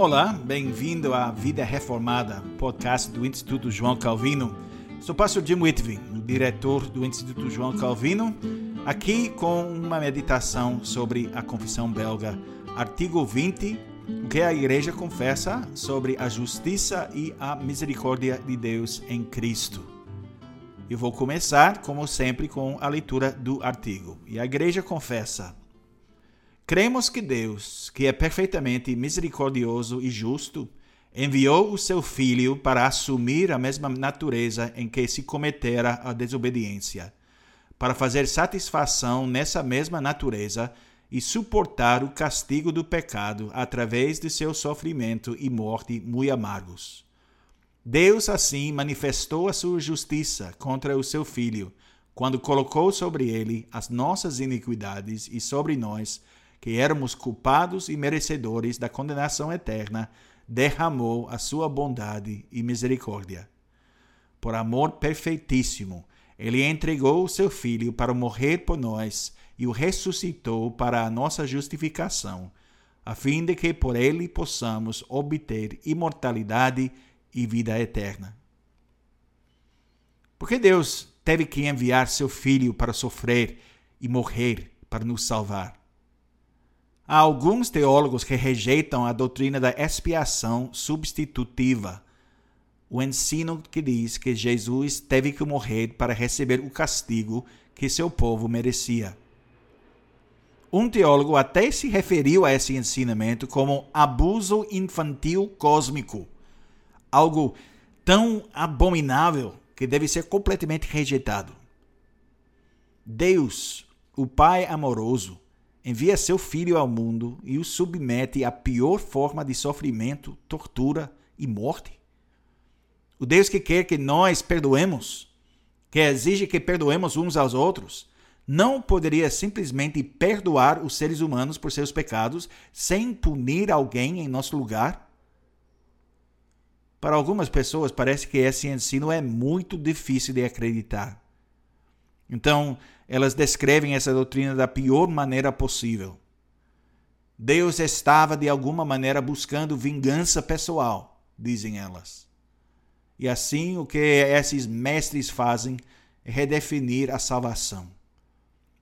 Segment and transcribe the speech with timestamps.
[0.00, 4.56] Olá, bem-vindo à Vida Reformada, podcast do Instituto João Calvino.
[4.98, 8.34] Sou o pastor Jim Whitby, o diretor do Instituto João Calvino,
[8.86, 12.38] aqui com uma meditação sobre a confissão belga,
[12.74, 13.78] artigo 20,
[14.24, 19.84] o que a igreja confessa sobre a justiça e a misericórdia de Deus em Cristo.
[20.88, 24.16] Eu vou começar, como sempre, com a leitura do artigo.
[24.26, 25.59] E a igreja confessa:
[26.70, 30.68] Cremos que Deus, que é perfeitamente misericordioso e justo,
[31.12, 37.12] enviou o seu Filho para assumir a mesma natureza em que se cometera a desobediência,
[37.76, 40.72] para fazer satisfação nessa mesma natureza
[41.10, 47.04] e suportar o castigo do pecado através de seu sofrimento e morte muito amargos.
[47.84, 51.72] Deus assim manifestou a sua justiça contra o seu Filho,
[52.14, 56.22] quando colocou sobre ele as nossas iniquidades e sobre nós
[56.60, 60.10] que éramos culpados e merecedores da condenação eterna,
[60.46, 63.48] derramou a sua bondade e misericórdia.
[64.40, 66.04] Por amor perfeitíssimo,
[66.38, 71.46] ele entregou o seu Filho para morrer por nós e o ressuscitou para a nossa
[71.46, 72.50] justificação,
[73.04, 76.90] a fim de que por ele possamos obter imortalidade
[77.34, 78.36] e vida eterna.
[80.38, 83.60] Porque Deus teve que enviar seu Filho para sofrer
[84.00, 85.79] e morrer para nos salvar?
[87.12, 92.00] Há alguns teólogos que rejeitam a doutrina da expiação substitutiva,
[92.88, 97.44] o ensino que diz que Jesus teve que morrer para receber o castigo
[97.74, 99.18] que seu povo merecia.
[100.72, 106.28] Um teólogo até se referiu a esse ensinamento como abuso infantil cósmico,
[107.10, 107.56] algo
[108.04, 111.52] tão abominável que deve ser completamente rejeitado.
[113.04, 115.39] Deus, o Pai amoroso,
[115.84, 121.46] envia seu filho ao mundo e o submete à pior forma de sofrimento, tortura e
[121.46, 121.98] morte?
[123.18, 125.34] O Deus que quer que nós perdoemos,
[125.90, 128.08] que exige que perdoemos uns aos outros,
[128.46, 134.56] não poderia simplesmente perdoar os seres humanos por seus pecados sem punir alguém em nosso
[134.56, 135.08] lugar?
[137.00, 141.22] Para algumas pessoas, parece que esse ensino é muito difícil de acreditar.
[142.30, 146.18] Então, elas descrevem essa doutrina da pior maneira possível.
[147.36, 152.28] Deus estava de alguma maneira buscando vingança pessoal, dizem elas.
[153.18, 155.76] E assim o que esses mestres fazem
[156.24, 157.90] é redefinir a salvação.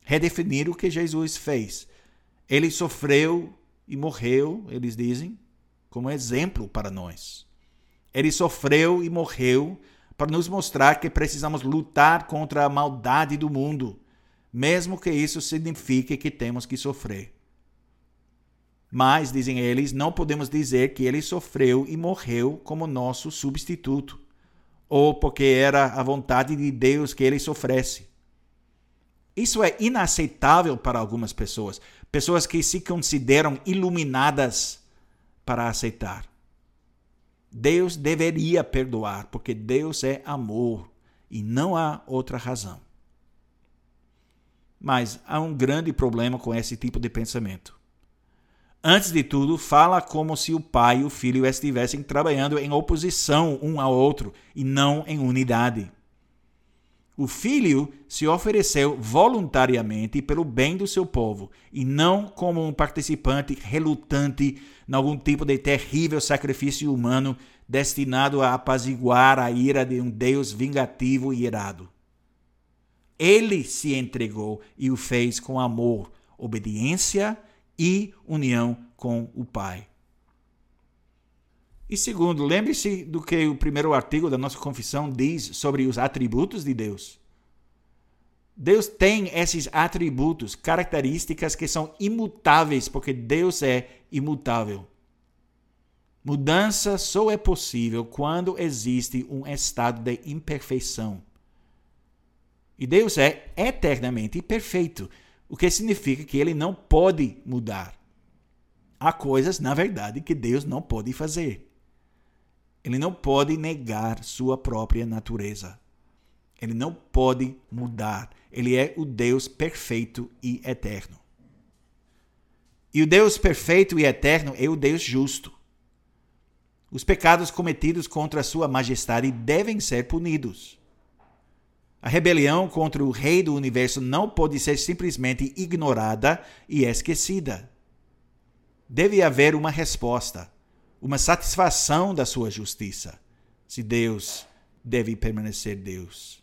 [0.00, 1.86] Redefinir o que Jesus fez.
[2.48, 3.52] Ele sofreu
[3.86, 5.38] e morreu, eles dizem,
[5.90, 7.46] como exemplo para nós.
[8.12, 9.78] Ele sofreu e morreu
[10.16, 14.00] para nos mostrar que precisamos lutar contra a maldade do mundo
[14.56, 17.34] mesmo que isso signifique que temos que sofrer.
[18.88, 24.20] Mas, dizem eles, não podemos dizer que ele sofreu e morreu como nosso substituto,
[24.88, 28.08] ou porque era a vontade de Deus que ele sofresse.
[29.36, 31.80] Isso é inaceitável para algumas pessoas,
[32.12, 34.78] pessoas que se consideram iluminadas
[35.44, 36.24] para aceitar.
[37.56, 40.90] Deus deveria perdoar, porque Deus é amor
[41.30, 42.80] e não há outra razão.
[44.80, 47.78] Mas há um grande problema com esse tipo de pensamento.
[48.82, 53.56] Antes de tudo, fala como se o pai e o filho estivessem trabalhando em oposição
[53.62, 55.92] um ao outro e não em unidade.
[57.16, 63.56] O filho se ofereceu voluntariamente pelo bem do seu povo e não como um participante
[63.60, 67.36] relutante em algum tipo de terrível sacrifício humano
[67.68, 71.88] destinado a apaziguar a ira de um Deus vingativo e irado.
[73.16, 77.38] Ele se entregou e o fez com amor, obediência
[77.78, 79.86] e união com o Pai.
[81.94, 86.64] E segundo, lembre-se do que o primeiro artigo da nossa confissão diz sobre os atributos
[86.64, 87.20] de Deus.
[88.56, 94.88] Deus tem esses atributos, características que são imutáveis, porque Deus é imutável.
[96.24, 101.22] Mudança só é possível quando existe um estado de imperfeição.
[102.76, 105.08] E Deus é eternamente perfeito,
[105.48, 107.94] o que significa que ele não pode mudar.
[108.98, 111.70] Há coisas, na verdade, que Deus não pode fazer.
[112.84, 115.80] Ele não pode negar sua própria natureza.
[116.60, 118.30] Ele não pode mudar.
[118.52, 121.18] Ele é o Deus perfeito e eterno.
[122.92, 125.52] E o Deus perfeito e eterno é o Deus justo.
[126.90, 130.78] Os pecados cometidos contra a sua majestade devem ser punidos.
[132.00, 137.68] A rebelião contra o Rei do universo não pode ser simplesmente ignorada e esquecida.
[138.86, 140.53] Deve haver uma resposta.
[141.04, 143.20] Uma satisfação da sua justiça,
[143.68, 144.46] se Deus
[144.82, 146.42] deve permanecer Deus.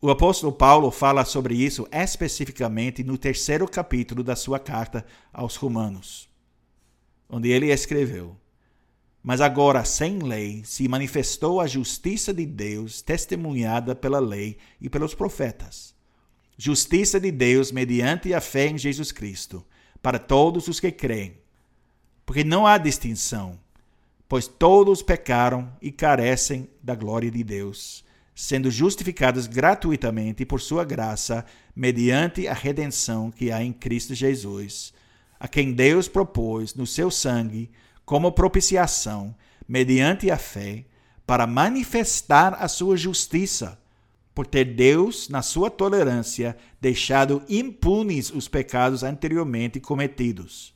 [0.00, 6.28] O apóstolo Paulo fala sobre isso especificamente no terceiro capítulo da sua carta aos Romanos,
[7.28, 8.36] onde ele escreveu:
[9.20, 15.12] Mas agora, sem lei, se manifestou a justiça de Deus, testemunhada pela lei e pelos
[15.12, 15.92] profetas.
[16.56, 19.66] Justiça de Deus mediante a fé em Jesus Cristo,
[20.00, 21.47] para todos os que creem.
[22.28, 23.58] Porque não há distinção,
[24.28, 28.04] pois todos pecaram e carecem da glória de Deus
[28.40, 31.44] sendo justificados gratuitamente por sua graça,
[31.74, 34.94] mediante a redenção que há em Cristo Jesus,
[35.40, 37.68] a quem Deus propôs no seu sangue
[38.04, 39.34] como propiciação,
[39.66, 40.84] mediante a fé,
[41.26, 43.76] para manifestar a sua justiça,
[44.32, 50.72] por ter Deus, na sua tolerância, deixado impunes os pecados anteriormente cometidos,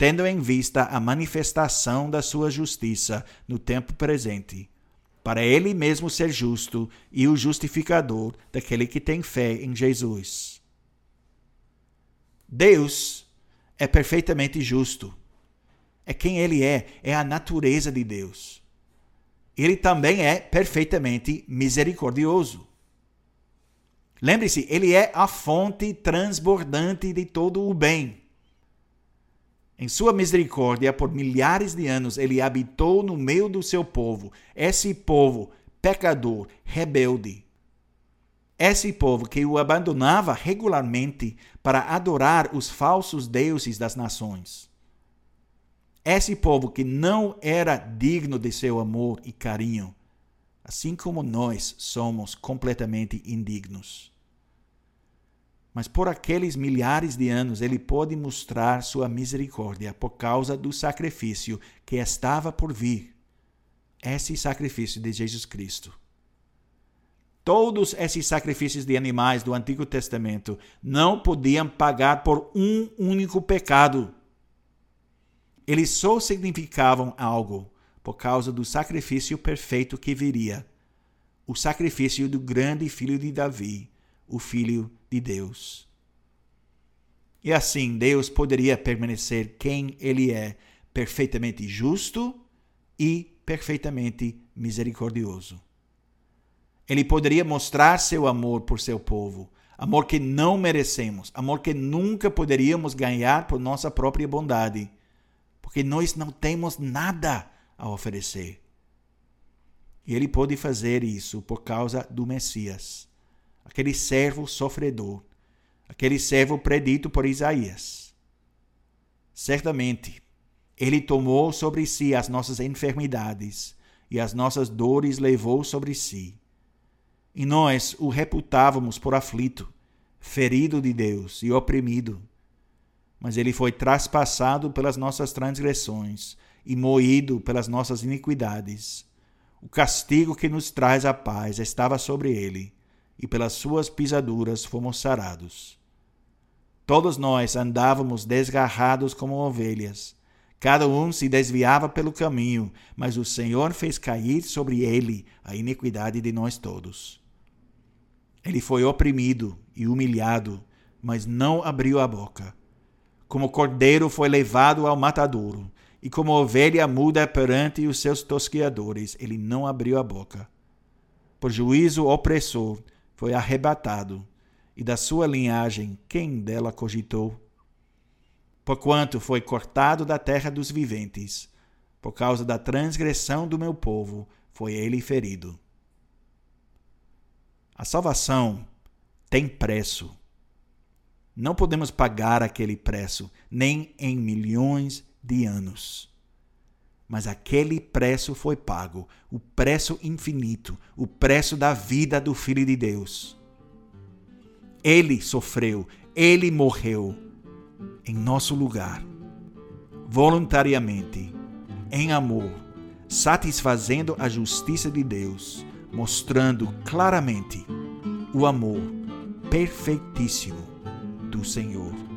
[0.00, 4.66] tendo em vista a manifestação da sua justiça no tempo presente
[5.22, 10.62] para ele mesmo ser justo e o justificador daquele que tem fé em Jesus.
[12.48, 13.26] Deus
[13.78, 15.14] é perfeitamente justo.
[16.06, 18.62] É quem ele é, é a natureza de Deus.
[19.54, 22.66] Ele também é perfeitamente misericordioso.
[24.22, 28.19] Lembre-se, ele é a fonte transbordante de todo o bem.
[29.80, 34.92] Em sua misericórdia, por milhares de anos, ele habitou no meio do seu povo, esse
[34.92, 35.50] povo
[35.80, 37.42] pecador, rebelde.
[38.58, 44.68] Esse povo que o abandonava regularmente para adorar os falsos deuses das nações.
[46.04, 49.94] Esse povo que não era digno de seu amor e carinho,
[50.62, 54.10] assim como nós somos completamente indignos
[55.72, 61.60] mas por aqueles milhares de anos ele pôde mostrar sua misericórdia por causa do sacrifício
[61.86, 63.14] que estava por vir.
[64.02, 65.92] Esse sacrifício de Jesus Cristo.
[67.44, 74.14] Todos esses sacrifícios de animais do Antigo Testamento não podiam pagar por um único pecado.
[75.66, 77.70] Eles só significavam algo
[78.02, 80.66] por causa do sacrifício perfeito que viria
[81.50, 83.90] o sacrifício do grande filho de Davi,
[84.28, 85.88] o filho de Deus.
[87.42, 90.56] E assim Deus poderia permanecer quem Ele é,
[90.92, 92.38] perfeitamente justo
[92.98, 95.60] e perfeitamente misericordioso.
[96.88, 102.30] Ele poderia mostrar seu amor por seu povo, amor que não merecemos, amor que nunca
[102.30, 104.90] poderíamos ganhar por nossa própria bondade,
[105.62, 108.60] porque nós não temos nada a oferecer.
[110.06, 113.09] E ele pode fazer isso por causa do Messias
[113.70, 115.22] aquele servo sofredor,
[115.88, 118.12] aquele servo predito por Isaías.
[119.32, 120.20] Certamente,
[120.76, 123.76] ele tomou sobre si as nossas enfermidades
[124.10, 126.36] e as nossas dores levou sobre si.
[127.32, 129.72] E nós o reputávamos por aflito,
[130.18, 132.20] ferido de Deus e oprimido.
[133.20, 136.36] Mas ele foi traspassado pelas nossas transgressões
[136.66, 139.06] e moído pelas nossas iniquidades.
[139.62, 142.74] O castigo que nos traz a paz estava sobre ele
[143.20, 145.78] e pelas suas pisaduras fomos sarados.
[146.86, 150.16] Todos nós andávamos desgarrados como ovelhas.
[150.58, 156.20] Cada um se desviava pelo caminho, mas o Senhor fez cair sobre ele a iniquidade
[156.20, 157.20] de nós todos.
[158.44, 160.64] Ele foi oprimido e humilhado,
[161.00, 162.54] mas não abriu a boca.
[163.28, 165.70] Como cordeiro foi levado ao matadouro,
[166.02, 170.48] e como ovelha muda perante os seus tosqueadores, ele não abriu a boca.
[171.38, 172.82] Por juízo opressor,
[173.20, 174.26] foi arrebatado,
[174.74, 177.38] e da sua linhagem quem dela cogitou?
[178.64, 181.46] Porquanto foi cortado da terra dos viventes,
[182.00, 185.60] por causa da transgressão do meu povo, foi ele ferido.
[187.74, 188.66] A salvação
[189.28, 190.18] tem preço.
[191.36, 196.09] Não podemos pagar aquele preço, nem em milhões de anos.
[197.10, 202.76] Mas aquele preço foi pago, o preço infinito, o preço da vida do Filho de
[202.76, 203.36] Deus.
[204.84, 207.12] Ele sofreu, ele morreu
[208.06, 209.04] em nosso lugar,
[210.06, 211.34] voluntariamente,
[211.90, 212.48] em amor,
[213.08, 217.66] satisfazendo a justiça de Deus, mostrando claramente
[218.32, 218.80] o amor
[219.50, 220.64] perfeitíssimo
[221.28, 222.09] do Senhor.